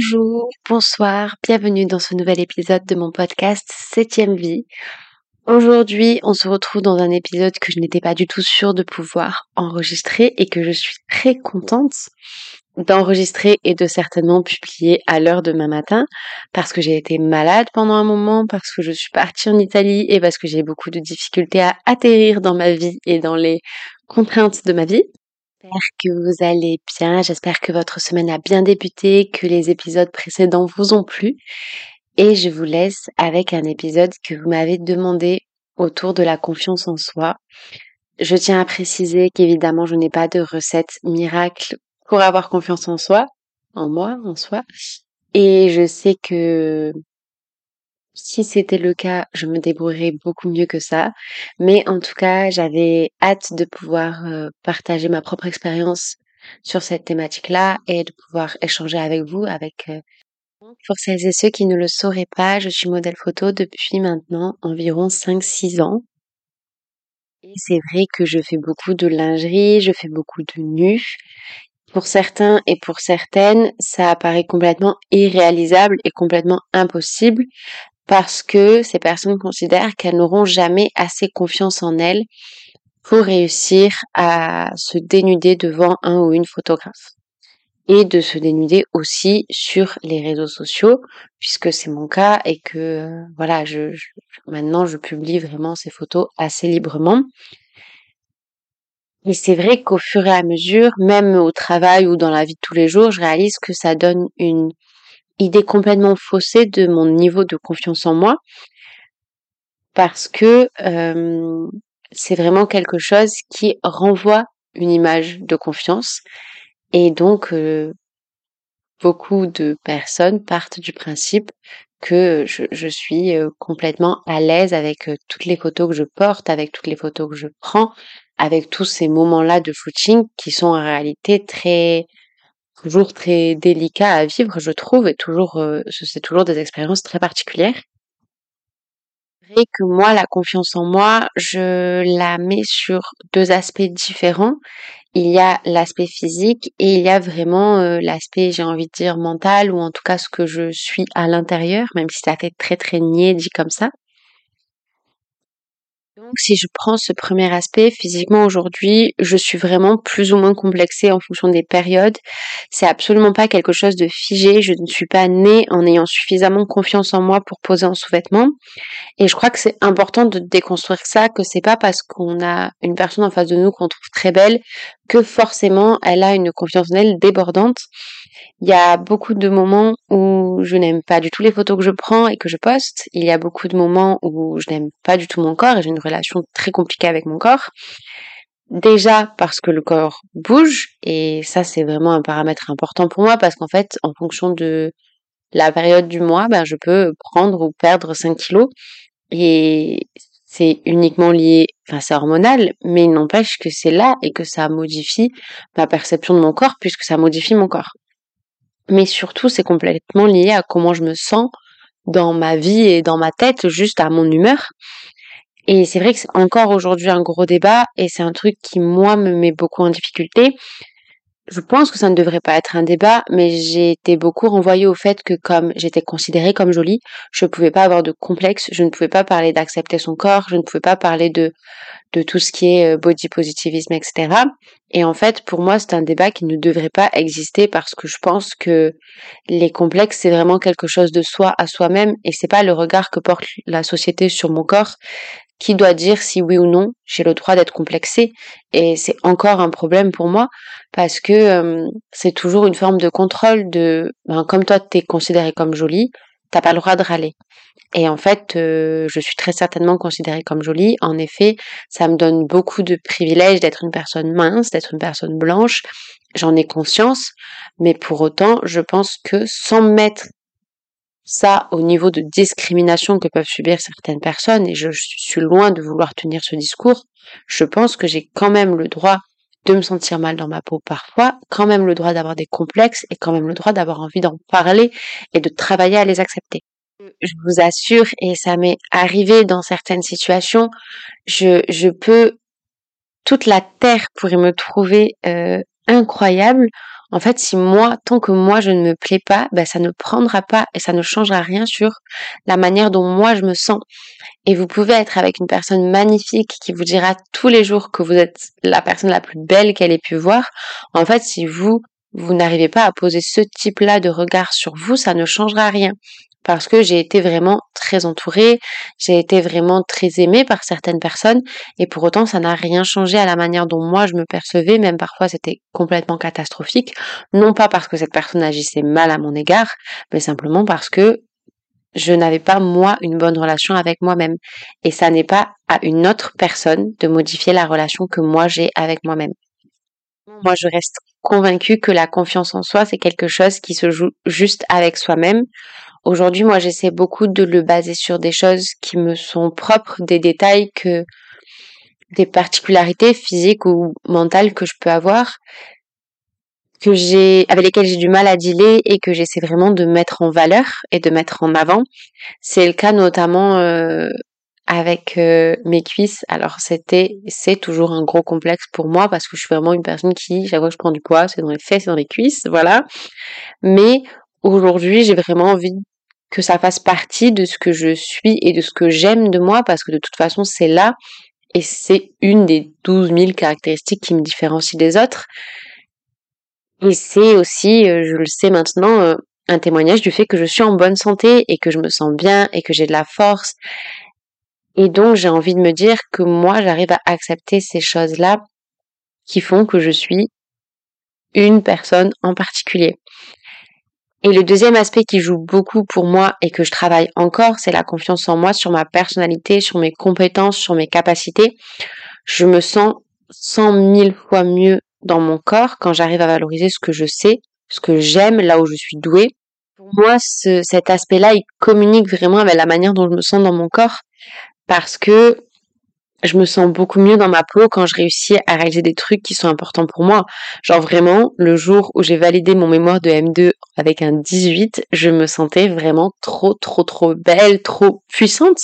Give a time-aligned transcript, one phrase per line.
[0.00, 4.64] Bonjour, bonsoir, bienvenue dans ce nouvel épisode de mon podcast Septième Vie.
[5.44, 8.84] Aujourd'hui, on se retrouve dans un épisode que je n'étais pas du tout sûre de
[8.84, 11.94] pouvoir enregistrer et que je suis très contente
[12.76, 16.04] d'enregistrer et de certainement publier à l'heure demain matin
[16.52, 20.06] parce que j'ai été malade pendant un moment, parce que je suis partie en Italie
[20.08, 23.62] et parce que j'ai beaucoup de difficultés à atterrir dans ma vie et dans les
[24.06, 25.02] contraintes de ma vie.
[25.60, 30.10] J'espère que vous allez bien, j'espère que votre semaine a bien débuté, que les épisodes
[30.12, 31.34] précédents vous ont plu.
[32.16, 35.40] Et je vous laisse avec un épisode que vous m'avez demandé
[35.76, 37.34] autour de la confiance en soi.
[38.20, 41.76] Je tiens à préciser qu'évidemment, je n'ai pas de recette miracle
[42.08, 43.26] pour avoir confiance en soi,
[43.74, 44.62] en moi, en soi.
[45.34, 46.92] Et je sais que
[48.18, 51.12] si c'était le cas, je me débrouillerais beaucoup mieux que ça.
[51.58, 56.16] Mais en tout cas, j'avais hâte de pouvoir euh, partager ma propre expérience
[56.62, 60.00] sur cette thématique-là et de pouvoir échanger avec vous, avec euh,
[60.86, 64.54] pour celles et ceux qui ne le sauraient pas, je suis modèle photo depuis maintenant
[64.62, 66.02] environ 5-6 ans.
[67.42, 71.16] Et c'est vrai que je fais beaucoup de lingerie, je fais beaucoup de nus.
[71.92, 77.44] Pour certains et pour certaines, ça apparaît complètement irréalisable et complètement impossible
[78.08, 82.24] parce que ces personnes considèrent qu'elles n'auront jamais assez confiance en elles
[83.02, 87.12] pour réussir à se dénuder devant un ou une photographe.
[87.86, 91.00] Et de se dénuder aussi sur les réseaux sociaux
[91.38, 93.94] puisque c'est mon cas et que voilà je,
[94.46, 97.22] maintenant je publie vraiment ces photos assez librement.
[99.24, 102.54] Et c'est vrai qu'au fur et à mesure même au travail ou dans la vie
[102.54, 104.70] de tous les jours je réalise que ça donne une
[105.38, 108.36] idée complètement faussée de mon niveau de confiance en moi
[109.94, 111.66] parce que euh,
[112.12, 114.44] c'est vraiment quelque chose qui renvoie
[114.74, 116.20] une image de confiance
[116.92, 117.92] et donc euh,
[119.02, 121.50] beaucoup de personnes partent du principe
[122.00, 126.70] que je, suis euh, complètement à l'aise avec toutes les photos que je porte, avec
[126.70, 127.92] toutes les photos que je prends,
[128.36, 132.06] avec tous ces moments-là de shooting qui sont en réalité très
[132.82, 137.18] toujours très délicat à vivre, je trouve, et toujours, euh, c'est toujours des expériences très
[137.18, 137.80] particulières.
[139.50, 143.00] Vrai que moi, la confiance en moi, je la mets sur
[143.32, 144.54] deux aspects différents.
[145.14, 148.92] Il y a l'aspect physique et il y a vraiment euh, l'aspect, j'ai envie de
[148.94, 152.36] dire, mental, ou en tout cas ce que je suis à l'intérieur, même si ça
[152.38, 153.90] fait très très niais dit comme ça.
[156.18, 160.52] Donc, si je prends ce premier aspect, physiquement aujourd'hui, je suis vraiment plus ou moins
[160.52, 162.16] complexée en fonction des périodes.
[162.72, 164.60] C'est absolument pas quelque chose de figé.
[164.60, 168.48] Je ne suis pas née en ayant suffisamment confiance en moi pour poser un sous-vêtement.
[169.18, 172.72] Et je crois que c'est important de déconstruire ça, que c'est pas parce qu'on a
[172.82, 174.58] une personne en face de nous qu'on trouve très belle
[175.08, 177.78] que forcément elle a une confiance en elle débordante.
[178.60, 181.84] Il y a beaucoup de moments où je n'aime pas du tout les photos que
[181.84, 183.08] je prends et que je poste.
[183.12, 185.82] Il y a beaucoup de moments où je n'aime pas du tout mon corps et
[185.82, 187.70] j'ai une relation très compliquée avec mon corps.
[188.70, 193.38] Déjà parce que le corps bouge et ça c'est vraiment un paramètre important pour moi
[193.38, 194.92] parce qu'en fait en fonction de
[195.52, 198.68] la période du mois, ben, je peux prendre ou perdre 5 kilos
[199.30, 200.08] et
[200.44, 204.68] c'est uniquement lié, enfin c'est hormonal, mais il n'empêche que c'est là et que ça
[204.68, 205.30] modifie
[205.76, 207.92] ma perception de mon corps puisque ça modifie mon corps
[208.90, 211.50] mais surtout c'est complètement lié à comment je me sens
[212.06, 214.68] dans ma vie et dans ma tête, juste à mon humeur.
[215.66, 218.80] Et c'est vrai que c'est encore aujourd'hui un gros débat et c'est un truc qui
[218.80, 220.56] moi me met beaucoup en difficulté
[221.50, 224.86] je pense que ça ne devrait pas être un débat, mais j'ai été beaucoup renvoyée
[224.86, 227.00] au fait que comme j'étais considérée comme jolie,
[227.32, 230.46] je ne pouvais pas avoir de complexe, je ne pouvais pas parler d'accepter son corps,
[230.48, 231.52] je ne pouvais pas parler de,
[232.12, 234.28] de tout ce qui est euh, body positivisme, etc.
[234.90, 238.08] Et en fait, pour moi, c'est un débat qui ne devrait pas exister parce que
[238.08, 238.92] je pense que
[239.48, 243.10] les complexes, c'est vraiment quelque chose de soi à soi-même et c'est pas le regard
[243.10, 244.96] que porte la société sur mon corps
[245.58, 248.32] qui doit dire si oui ou non j'ai le droit d'être complexée.
[248.72, 250.48] Et c'est encore un problème pour moi
[250.92, 255.52] parce que euh, c'est toujours une forme de contrôle de ben, comme toi t'es considérée
[255.52, 256.10] comme jolie
[256.50, 257.32] t'as pas le droit de râler.
[257.94, 260.96] Et en fait euh, je suis très certainement considérée comme jolie.
[261.00, 261.56] En effet
[261.88, 265.82] ça me donne beaucoup de privilèges d'être une personne mince d'être une personne blanche.
[266.36, 267.32] J'en ai conscience
[267.80, 270.26] mais pour autant je pense que sans mettre
[271.28, 275.82] ça au niveau de discrimination que peuvent subir certaines personnes, et je, suis loin de
[275.82, 277.04] vouloir tenir ce discours,
[277.46, 279.18] je pense que j'ai quand même le droit
[279.66, 283.04] de me sentir mal dans ma peau parfois, quand même le droit d'avoir des complexes
[283.10, 284.90] et quand même le droit d'avoir envie d'en parler
[285.34, 286.62] et de travailler à les accepter.
[287.20, 290.70] Je vous assure, et ça m'est arrivé dans certaines situations,
[291.26, 292.38] je, peux,
[293.24, 296.68] toute la terre pourrait me trouver euh, incroyable
[297.10, 299.90] En fait, si moi, tant que moi je ne me plais pas, ben ça ne
[299.90, 301.90] prendra pas et ça ne changera rien sur
[302.46, 303.80] la manière dont moi je me sens.
[304.44, 308.02] Et vous pouvez être avec une personne magnifique qui vous dira tous les jours que
[308.02, 310.50] vous êtes la personne la plus belle qu'elle ait pu voir.
[310.92, 311.80] En fait, si vous,
[312.12, 315.92] vous n'arrivez pas à poser ce type-là de regard sur vous, ça ne changera rien
[316.44, 318.58] parce que j'ai été vraiment très entourée,
[318.98, 321.40] j'ai été vraiment très aimée par certaines personnes
[321.78, 324.78] et pour autant ça n'a rien changé à la manière dont moi je me percevais,
[324.78, 326.94] même parfois c'était complètement catastrophique,
[327.32, 329.70] non pas parce que cette personne agissait mal à mon égard,
[330.12, 331.18] mais simplement parce que
[331.94, 334.34] je n'avais pas moi une bonne relation avec moi-même
[334.84, 338.70] et ça n'est pas à une autre personne de modifier la relation que moi j'ai
[338.76, 339.32] avec moi-même.
[340.44, 344.10] Moi, je reste convaincue que la confiance en soi, c'est quelque chose qui se joue
[344.26, 345.42] juste avec soi-même.
[346.04, 350.18] Aujourd'hui, moi, j'essaie beaucoup de le baser sur des choses qui me sont propres, des
[350.18, 351.04] détails que
[352.16, 355.36] des particularités physiques ou mentales que je peux avoir,
[356.80, 360.22] que j'ai, avec lesquelles j'ai du mal à dealer et que j'essaie vraiment de mettre
[360.22, 361.82] en valeur et de mettre en avant.
[362.40, 364.08] C'est le cas notamment euh,
[364.68, 366.24] avec euh, mes cuisses.
[366.28, 369.82] Alors c'était, c'est toujours un gros complexe pour moi parce que je suis vraiment une
[369.82, 371.96] personne qui, chaque fois que je prends du poids, c'est dans les fesses, c'est dans
[371.96, 372.84] les cuisses, voilà.
[373.62, 374.02] Mais
[374.42, 375.72] aujourd'hui, j'ai vraiment envie
[376.30, 379.38] que ça fasse partie de ce que je suis et de ce que j'aime de
[379.38, 380.92] moi parce que de toute façon c'est là
[381.54, 385.24] et c'est une des 12 000 caractéristiques qui me différencient des autres.
[386.82, 389.14] Et c'est aussi, euh, je le sais maintenant, euh,
[389.48, 392.12] un témoignage du fait que je suis en bonne santé et que je me sens
[392.14, 393.54] bien et que j'ai de la force.
[394.80, 398.36] Et donc j'ai envie de me dire que moi j'arrive à accepter ces choses-là
[399.26, 400.28] qui font que je suis
[401.34, 402.94] une personne en particulier.
[404.22, 407.72] Et le deuxième aspect qui joue beaucoup pour moi et que je travaille encore, c'est
[407.72, 411.56] la confiance en moi, sur ma personnalité, sur mes compétences, sur mes capacités.
[412.24, 412.94] Je me sens
[413.30, 417.38] cent mille fois mieux dans mon corps quand j'arrive à valoriser ce que je sais,
[417.68, 419.30] ce que j'aime, là où je suis douée.
[419.76, 423.42] Pour moi, ce, cet aspect-là, il communique vraiment avec la manière dont je me sens
[423.42, 423.98] dans mon corps
[424.68, 425.38] parce que
[426.24, 429.22] je me sens beaucoup mieux dans ma peau quand je réussis à réaliser des trucs
[429.22, 430.24] qui sont importants pour moi.
[430.62, 435.10] Genre vraiment, le jour où j'ai validé mon mémoire de M2 avec un 18, je
[435.10, 438.58] me sentais vraiment trop, trop, trop belle, trop puissante.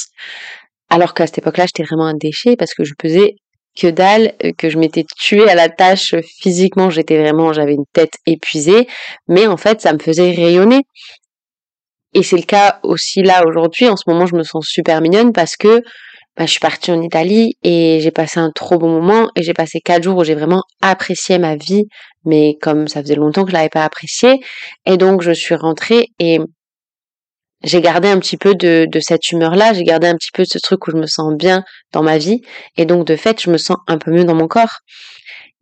[0.90, 3.36] Alors qu'à cette époque-là, j'étais vraiment un déchet parce que je pesais
[3.76, 7.86] que dalle, euh, que je m'étais tuée à la tâche physiquement, j'étais vraiment, j'avais une
[7.92, 8.86] tête épuisée,
[9.26, 10.82] mais en fait, ça me faisait rayonner.
[12.14, 13.88] Et c'est le cas aussi là aujourd'hui.
[13.88, 15.82] En ce moment, je me sens super mignonne parce que
[16.36, 19.54] bah, je suis partie en Italie et j'ai passé un trop bon moment et j'ai
[19.54, 21.84] passé quatre jours où j'ai vraiment apprécié ma vie,
[22.24, 24.40] mais comme ça faisait longtemps que je l'avais pas apprécié,
[24.84, 26.40] et donc je suis rentrée et
[27.62, 30.48] j'ai gardé un petit peu de, de cette humeur-là, j'ai gardé un petit peu de
[30.48, 31.62] ce truc où je me sens bien
[31.92, 32.40] dans ma vie,
[32.76, 34.80] et donc de fait, je me sens un peu mieux dans mon corps.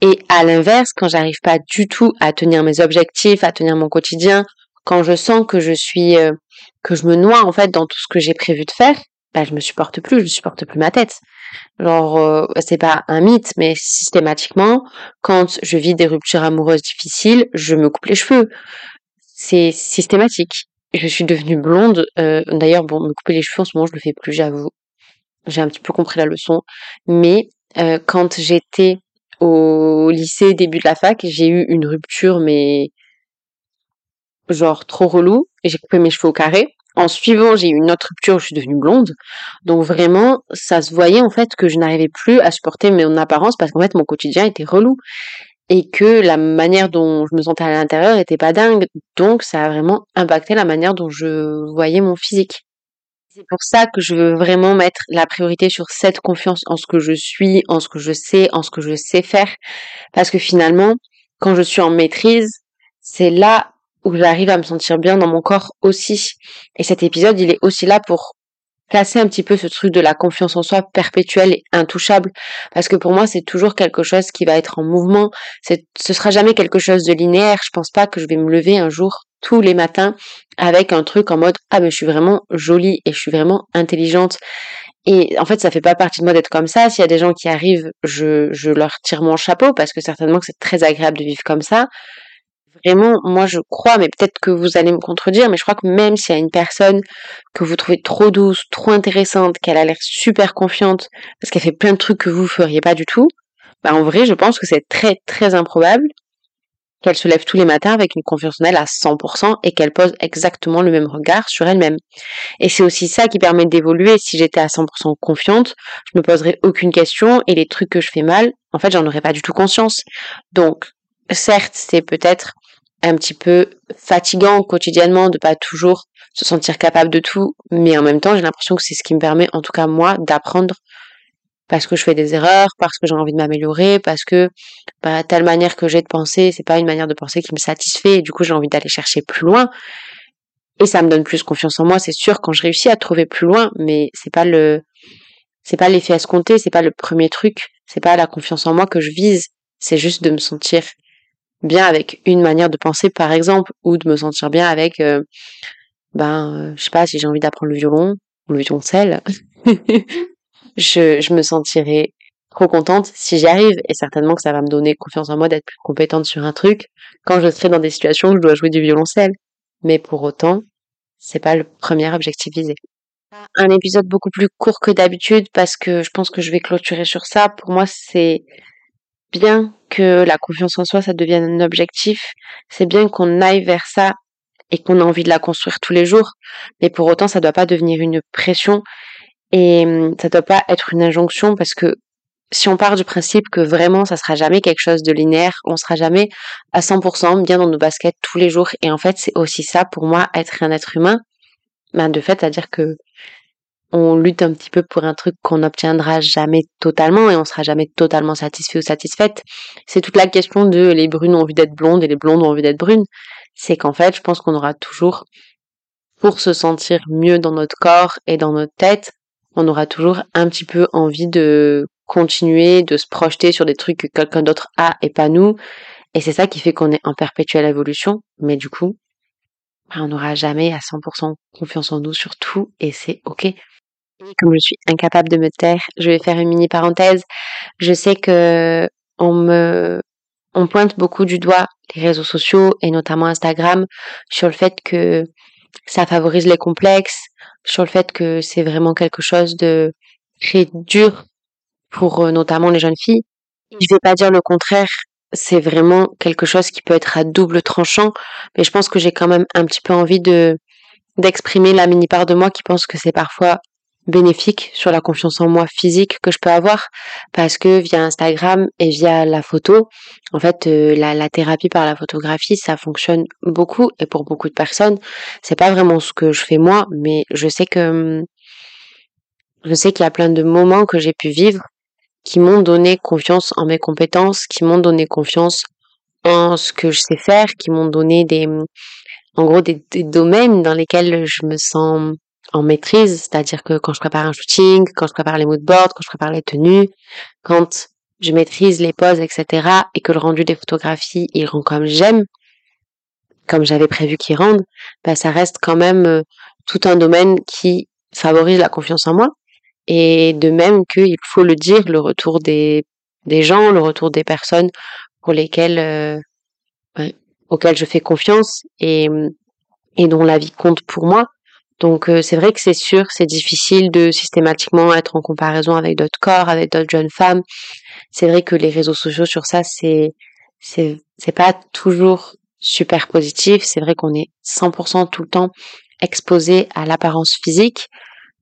[0.00, 3.88] Et à l'inverse, quand j'arrive pas du tout à tenir mes objectifs, à tenir mon
[3.88, 4.44] quotidien,
[4.84, 6.32] quand je sens que je suis, euh,
[6.82, 8.96] que je me noie en fait dans tout ce que j'ai prévu de faire,
[9.34, 11.18] bah, je me supporte plus, je supporte plus ma tête.
[11.78, 14.82] Genre, euh, c'est pas un mythe, mais systématiquement,
[15.20, 18.48] quand je vis des ruptures amoureuses difficiles, je me coupe les cheveux.
[19.26, 20.66] C'est systématique.
[20.94, 22.06] Je suis devenue blonde.
[22.18, 24.68] Euh, D'ailleurs, bon, me couper les cheveux en ce moment, je le fais plus, j'avoue.
[25.46, 26.60] J'ai un petit peu compris la leçon.
[27.06, 27.48] Mais
[27.78, 28.98] euh, quand j'étais
[29.40, 32.90] au lycée, début de la fac, j'ai eu une rupture, mais
[34.48, 36.74] genre trop relou, et j'ai coupé mes cheveux au carré.
[36.94, 39.12] En suivant, j'ai eu une autre rupture, je suis devenue blonde.
[39.64, 43.56] Donc vraiment, ça se voyait en fait que je n'arrivais plus à supporter mon apparence
[43.56, 44.96] parce qu'en fait mon quotidien était relou
[45.70, 48.86] et que la manière dont je me sentais à l'intérieur était pas dingue.
[49.16, 52.62] Donc ça a vraiment impacté la manière dont je voyais mon physique.
[53.34, 56.86] C'est pour ça que je veux vraiment mettre la priorité sur cette confiance en ce
[56.86, 59.48] que je suis, en ce que je sais, en ce que je sais faire.
[60.12, 60.96] Parce que finalement,
[61.38, 62.50] quand je suis en maîtrise,
[63.00, 63.71] c'est là
[64.04, 66.30] où j'arrive à me sentir bien dans mon corps aussi.
[66.76, 68.32] Et cet épisode, il est aussi là pour
[68.90, 72.30] casser un petit peu ce truc de la confiance en soi perpétuelle et intouchable.
[72.74, 75.30] Parce que pour moi, c'est toujours quelque chose qui va être en mouvement.
[75.66, 77.58] Ce sera jamais quelque chose de linéaire.
[77.64, 80.14] Je pense pas que je vais me lever un jour tous les matins
[80.56, 83.64] avec un truc en mode ah mais je suis vraiment jolie et je suis vraiment
[83.74, 84.38] intelligente
[85.04, 87.08] et en fait ça fait pas partie de moi d'être comme ça s'il y a
[87.08, 90.84] des gens qui arrivent je leur tire mon chapeau parce que certainement que c'est très
[90.84, 91.88] agréable de vivre comme ça
[92.84, 95.86] vraiment, moi je crois, mais peut-être que vous allez me contredire, mais je crois que
[95.86, 97.00] même s'il y a une personne
[97.54, 101.08] que vous trouvez trop douce, trop intéressante, qu'elle a l'air super confiante,
[101.40, 103.28] parce qu'elle fait plein de trucs que vous feriez pas du tout,
[103.82, 106.06] bah en vrai, je pense que c'est très très improbable
[107.02, 109.92] qu'elle se lève tous les matins avec une confiance en elle à 100% et qu'elle
[109.92, 111.96] pose exactement le même regard sur elle-même.
[112.60, 114.18] Et c'est aussi ça qui permet d'évoluer.
[114.18, 115.74] Si j'étais à 100% confiante,
[116.12, 119.04] je me poserais aucune question et les trucs que je fais mal, en fait, j'en
[119.04, 120.02] aurais pas du tout conscience.
[120.52, 120.86] Donc,
[121.30, 122.52] certes, c'est peut-être
[123.02, 123.66] un petit peu
[123.96, 126.04] fatigant quotidiennement de pas toujours
[126.34, 129.14] se sentir capable de tout, mais en même temps, j'ai l'impression que c'est ce qui
[129.14, 130.74] me permet, en tout cas moi, d'apprendre
[131.68, 134.50] parce que je fais des erreurs, parce que j'ai envie de m'améliorer, parce que
[135.02, 137.58] bah, telle manière que j'ai de penser, c'est pas une manière de penser qui me
[137.58, 139.70] satisfait, et du coup j'ai envie d'aller chercher plus loin.
[140.80, 143.24] Et ça me donne plus confiance en moi, c'est sûr, quand je réussis à trouver
[143.26, 144.82] plus loin, mais c'est pas le,
[145.62, 148.86] c'est pas l'effet escompté, c'est pas le premier truc, c'est pas la confiance en moi
[148.86, 149.46] que je vise,
[149.78, 150.82] c'est juste de me sentir
[151.62, 155.22] bien avec une manière de penser par exemple ou de me sentir bien avec euh,
[156.14, 158.14] ben euh, je sais pas si j'ai envie d'apprendre le violon
[158.48, 159.20] ou le violoncelle
[160.76, 162.14] je, je me sentirai
[162.52, 163.76] trop contente si j'y arrive.
[163.88, 166.52] Et certainement que ça va me donner confiance en moi d'être plus compétente sur un
[166.52, 166.86] truc.
[167.24, 169.32] Quand je serai dans des situations où je dois jouer du violoncelle.
[169.82, 170.60] Mais pour autant
[171.18, 172.74] c'est pas le premier objectif visé.
[173.56, 177.04] Un épisode beaucoup plus court que d'habitude parce que je pense que je vais clôturer
[177.04, 177.48] sur ça.
[177.48, 178.44] Pour moi c'est
[179.32, 182.32] bien que la confiance en soi, ça devienne un objectif.
[182.70, 184.12] C'est bien qu'on aille vers ça
[184.70, 186.32] et qu'on a envie de la construire tous les jours.
[186.80, 188.82] Mais pour autant, ça doit pas devenir une pression
[189.52, 191.94] et hum, ça doit pas être une injonction parce que
[192.52, 195.76] si on part du principe que vraiment ça sera jamais quelque chose de linéaire, on
[195.76, 196.28] sera jamais
[196.72, 198.70] à 100% bien dans nos baskets tous les jours.
[198.82, 201.18] Et en fait, c'est aussi ça pour moi, être un être humain.
[201.94, 202.96] Ben, de fait, c'est-à-dire que
[203.92, 207.62] on lutte un petit peu pour un truc qu'on n'obtiendra jamais totalement et on sera
[207.62, 209.42] jamais totalement satisfait ou satisfaite.
[209.86, 212.50] C'est toute la question de les brunes ont envie d'être blondes et les blondes ont
[212.50, 213.04] envie d'être brunes.
[213.54, 215.24] C'est qu'en fait, je pense qu'on aura toujours,
[216.20, 219.12] pour se sentir mieux dans notre corps et dans notre tête,
[219.54, 223.98] on aura toujours un petit peu envie de continuer, de se projeter sur des trucs
[223.98, 225.56] que quelqu'un d'autre a et pas nous.
[226.14, 228.20] Et c'est ça qui fait qu'on est en perpétuelle évolution.
[228.38, 228.96] Mais du coup,
[229.94, 233.52] on n'aura jamais à 100% confiance en nous sur tout et c'est ok
[234.38, 237.24] comme je suis incapable de me taire, je vais faire une mini parenthèse.
[237.78, 238.88] Je sais que
[239.18, 240.00] on me,
[240.54, 243.86] on pointe beaucoup du doigt les réseaux sociaux et notamment Instagram
[244.30, 245.24] sur le fait que
[245.86, 247.24] ça favorise les complexes,
[247.64, 249.92] sur le fait que c'est vraiment quelque chose de
[250.40, 251.24] très dur
[251.90, 253.22] pour euh, notamment les jeunes filles.
[253.72, 254.88] Je vais pas dire le contraire,
[255.32, 258.12] c'est vraiment quelque chose qui peut être à double tranchant,
[258.56, 260.58] mais je pense que j'ai quand même un petit peu envie de
[261.18, 263.58] d'exprimer la mini part de moi qui pense que c'est parfois
[264.06, 266.88] bénéfique sur la confiance en moi physique que je peux avoir
[267.32, 269.88] parce que via Instagram et via la photo,
[270.32, 274.54] en fait, euh, la, thérapie par la photographie, ça fonctionne beaucoup et pour beaucoup de
[274.54, 274.98] personnes,
[275.42, 278.24] c'est pas vraiment ce que je fais moi, mais je sais que hum,
[279.64, 281.62] je sais qu'il y a plein de moments que j'ai pu vivre
[282.24, 285.62] qui m'ont donné confiance en mes compétences, qui m'ont donné confiance
[286.24, 288.64] en ce que je sais faire, qui m'ont donné des, hum,
[289.36, 292.14] en gros, des domaines dans lesquels je me sens
[292.52, 296.02] en maîtrise, c'est-à-dire que quand je prépare un shooting, quand je prépare les moodboards, quand
[296.02, 296.88] je prépare les tenues,
[297.42, 297.88] quand
[298.20, 302.24] je maîtrise les poses, etc., et que le rendu des photographies, il rend comme j'aime,
[303.46, 304.62] comme j'avais prévu qu'il rende,
[305.04, 306.22] bah, ça reste quand même euh,
[306.66, 309.28] tout un domaine qui favorise la confiance en moi.
[309.88, 312.84] Et de même qu'il faut le dire, le retour des,
[313.26, 314.70] des gens, le retour des personnes
[315.22, 317.10] pour lesquelles, euh,
[317.48, 319.08] auxquelles je fais confiance et,
[319.96, 321.26] et dont la vie compte pour moi,
[321.80, 325.96] donc euh, c'est vrai que c'est sûr, c'est difficile de systématiquement être en comparaison avec
[325.96, 327.42] d'autres corps, avec d'autres jeunes femmes.
[328.10, 330.12] C'est vrai que les réseaux sociaux sur ça, c'est
[330.60, 333.64] c'est c'est pas toujours super positif.
[333.64, 335.50] C'est vrai qu'on est 100% tout le temps
[336.00, 337.88] exposé à l'apparence physique,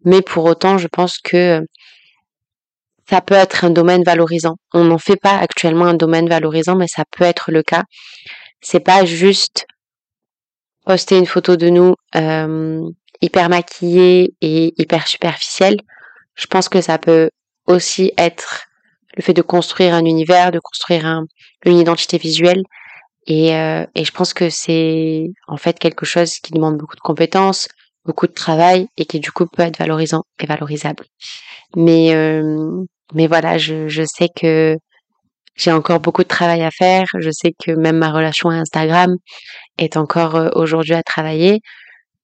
[0.04, 1.60] mais pour autant, je pense que
[3.08, 4.56] ça peut être un domaine valorisant.
[4.72, 7.82] On n'en fait pas actuellement un domaine valorisant, mais ça peut être le cas.
[8.60, 9.66] C'est pas juste
[10.86, 12.80] poster une photo de nous euh,
[13.20, 15.76] hyper maquillée et hyper superficielle,
[16.34, 17.30] je pense que ça peut
[17.66, 18.66] aussi être
[19.16, 21.26] le fait de construire un univers, de construire un,
[21.64, 22.62] une identité visuelle.
[23.26, 27.00] Et, euh, et je pense que c'est en fait quelque chose qui demande beaucoup de
[27.00, 27.68] compétences,
[28.04, 31.04] beaucoup de travail et qui du coup peut être valorisant et valorisable.
[31.76, 34.76] Mais euh, mais voilà, je, je sais que
[35.56, 37.04] j'ai encore beaucoup de travail à faire.
[37.18, 39.14] Je sais que même ma relation à Instagram
[39.78, 41.60] est encore euh, aujourd'hui à travailler.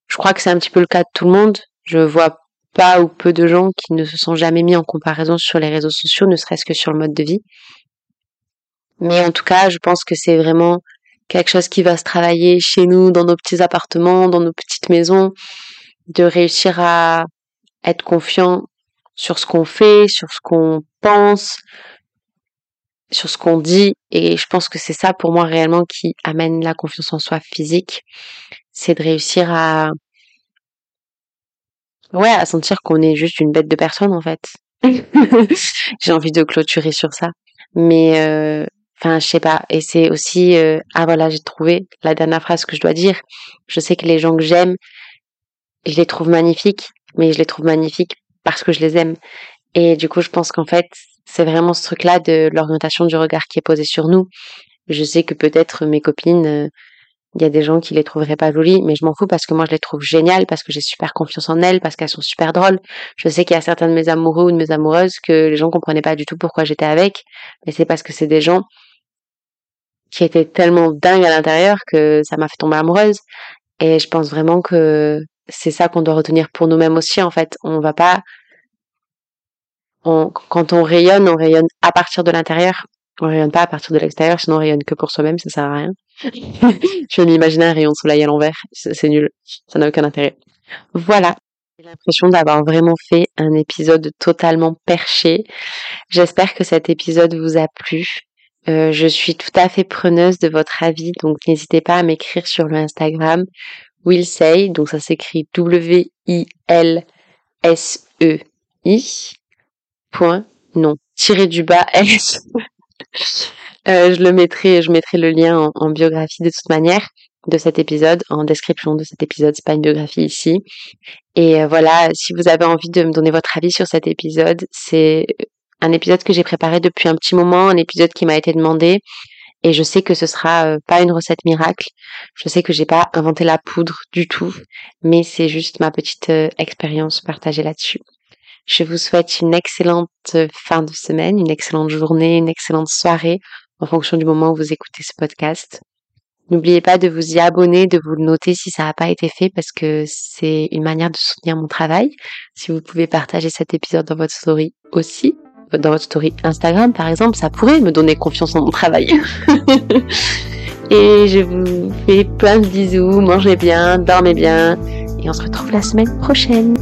[0.09, 1.59] Je crois que c'est un petit peu le cas de tout le monde.
[1.85, 2.39] Je vois
[2.73, 5.69] pas ou peu de gens qui ne se sont jamais mis en comparaison sur les
[5.69, 7.41] réseaux sociaux, ne serait-ce que sur le mode de vie.
[9.01, 10.81] Mais en tout cas, je pense que c'est vraiment
[11.29, 14.89] quelque chose qui va se travailler chez nous, dans nos petits appartements, dans nos petites
[14.89, 15.33] maisons,
[16.09, 17.25] de réussir à
[17.85, 18.65] être confiant
[19.15, 21.57] sur ce qu'on fait, sur ce qu'on pense,
[23.11, 23.95] sur ce qu'on dit.
[24.11, 27.41] Et je pense que c'est ça pour moi réellement qui amène la confiance en soi
[27.41, 28.03] physique
[28.77, 29.91] c'est de réussir à
[32.13, 34.41] ouais à sentir qu'on est juste une bête de personne en fait
[36.03, 37.29] j'ai envie de clôturer sur ça
[37.75, 38.67] mais euh,
[39.01, 39.63] Enfin, je sais pas.
[39.69, 43.21] Et c'est aussi, euh, ah voilà, j'ai trouvé la dernière phrase que je dois dire.
[43.67, 44.77] Je sais que les gens que j'aime,
[45.85, 49.17] je les trouve magnifiques, mais je les trouve magnifiques parce que je les aime.
[49.75, 50.87] Et du coup, je pense qu'en fait,
[51.27, 54.29] c'est vraiment ce truc-là de l'orientation du regard qui est posé sur nous.
[54.89, 56.69] Je sais que peut-être mes copines, euh,
[57.39, 59.47] il y a des gens qui les trouveraient pas jolies, mais je m'en fous parce
[59.47, 62.09] que moi je les trouve géniales, parce que j'ai super confiance en elles, parce qu'elles
[62.09, 62.81] sont super drôles.
[63.17, 65.57] Je sais qu'il y a certains de mes amoureux ou de mes amoureuses que les
[65.57, 67.25] gens comprenaient pas du tout pourquoi j'étais avec,
[67.67, 68.63] mais c'est parce que c'est des gens
[70.11, 73.19] qui étaient tellement dingues à l'intérieur que ça m'a fait tomber amoureuse.
[73.81, 77.57] Et je pense vraiment que c'est ça qu'on doit retenir pour nous-mêmes aussi, en fait.
[77.63, 78.21] On va pas,
[80.05, 82.87] quand on rayonne, on rayonne à partir de l'intérieur.
[83.21, 85.65] On rayonne pas à partir de l'extérieur, sinon on rayonne que pour soi-même, ça sert
[85.65, 85.91] à rien.
[86.23, 88.57] je vais m'imaginer un rayon de soleil à l'envers.
[88.73, 89.31] C'est nul.
[89.67, 90.37] Ça n'a aucun intérêt.
[90.93, 91.35] Voilà.
[91.79, 95.45] J'ai l'impression d'avoir vraiment fait un épisode totalement perché.
[96.09, 98.07] J'espère que cet épisode vous a plu.
[98.69, 102.47] Euh, je suis tout à fait preneuse de votre avis, donc n'hésitez pas à m'écrire
[102.47, 103.45] sur le Instagram
[104.07, 106.47] Will Say, donc ça s'écrit W-I-L-S-E-I,
[110.11, 110.97] point, non,
[111.49, 112.41] du bas S.
[113.89, 117.09] euh, je le mettrai, je mettrai le lien en, biographie de toute manière
[117.47, 120.59] de cet épisode, en description de cet épisode, c'est pas une biographie ici.
[121.37, 124.67] Et euh, voilà, si vous avez envie de me donner votre avis sur cet épisode,
[124.73, 125.27] c'est
[125.81, 128.99] un épisode que j'ai préparé depuis un petit moment, un épisode qui m'a été demandé.
[129.63, 131.87] Et je sais que ce sera euh, pas une recette miracle.
[132.35, 134.55] Je sais que j'ai pas inventé la poudre du tout,
[135.03, 138.01] mais c'est juste ma petite expérience partagée là-dessus.
[138.67, 140.11] Je vous souhaite une excellente
[140.53, 143.39] fin de semaine, une excellente journée, une excellente soirée
[143.79, 145.81] en fonction du moment où vous écoutez ce podcast.
[146.51, 149.51] N'oubliez pas de vous y abonner, de vous noter si ça n'a pas été fait
[149.55, 152.11] parce que c'est une manière de soutenir mon travail.
[152.57, 155.37] Si vous pouvez partager cet épisode dans votre story aussi,
[155.73, 159.07] dans votre story Instagram par exemple, ça pourrait me donner confiance en mon travail.
[160.91, 164.77] et je vous fais plein de bisous, mangez bien, dormez bien
[165.21, 166.76] et on se retrouve la semaine prochaine.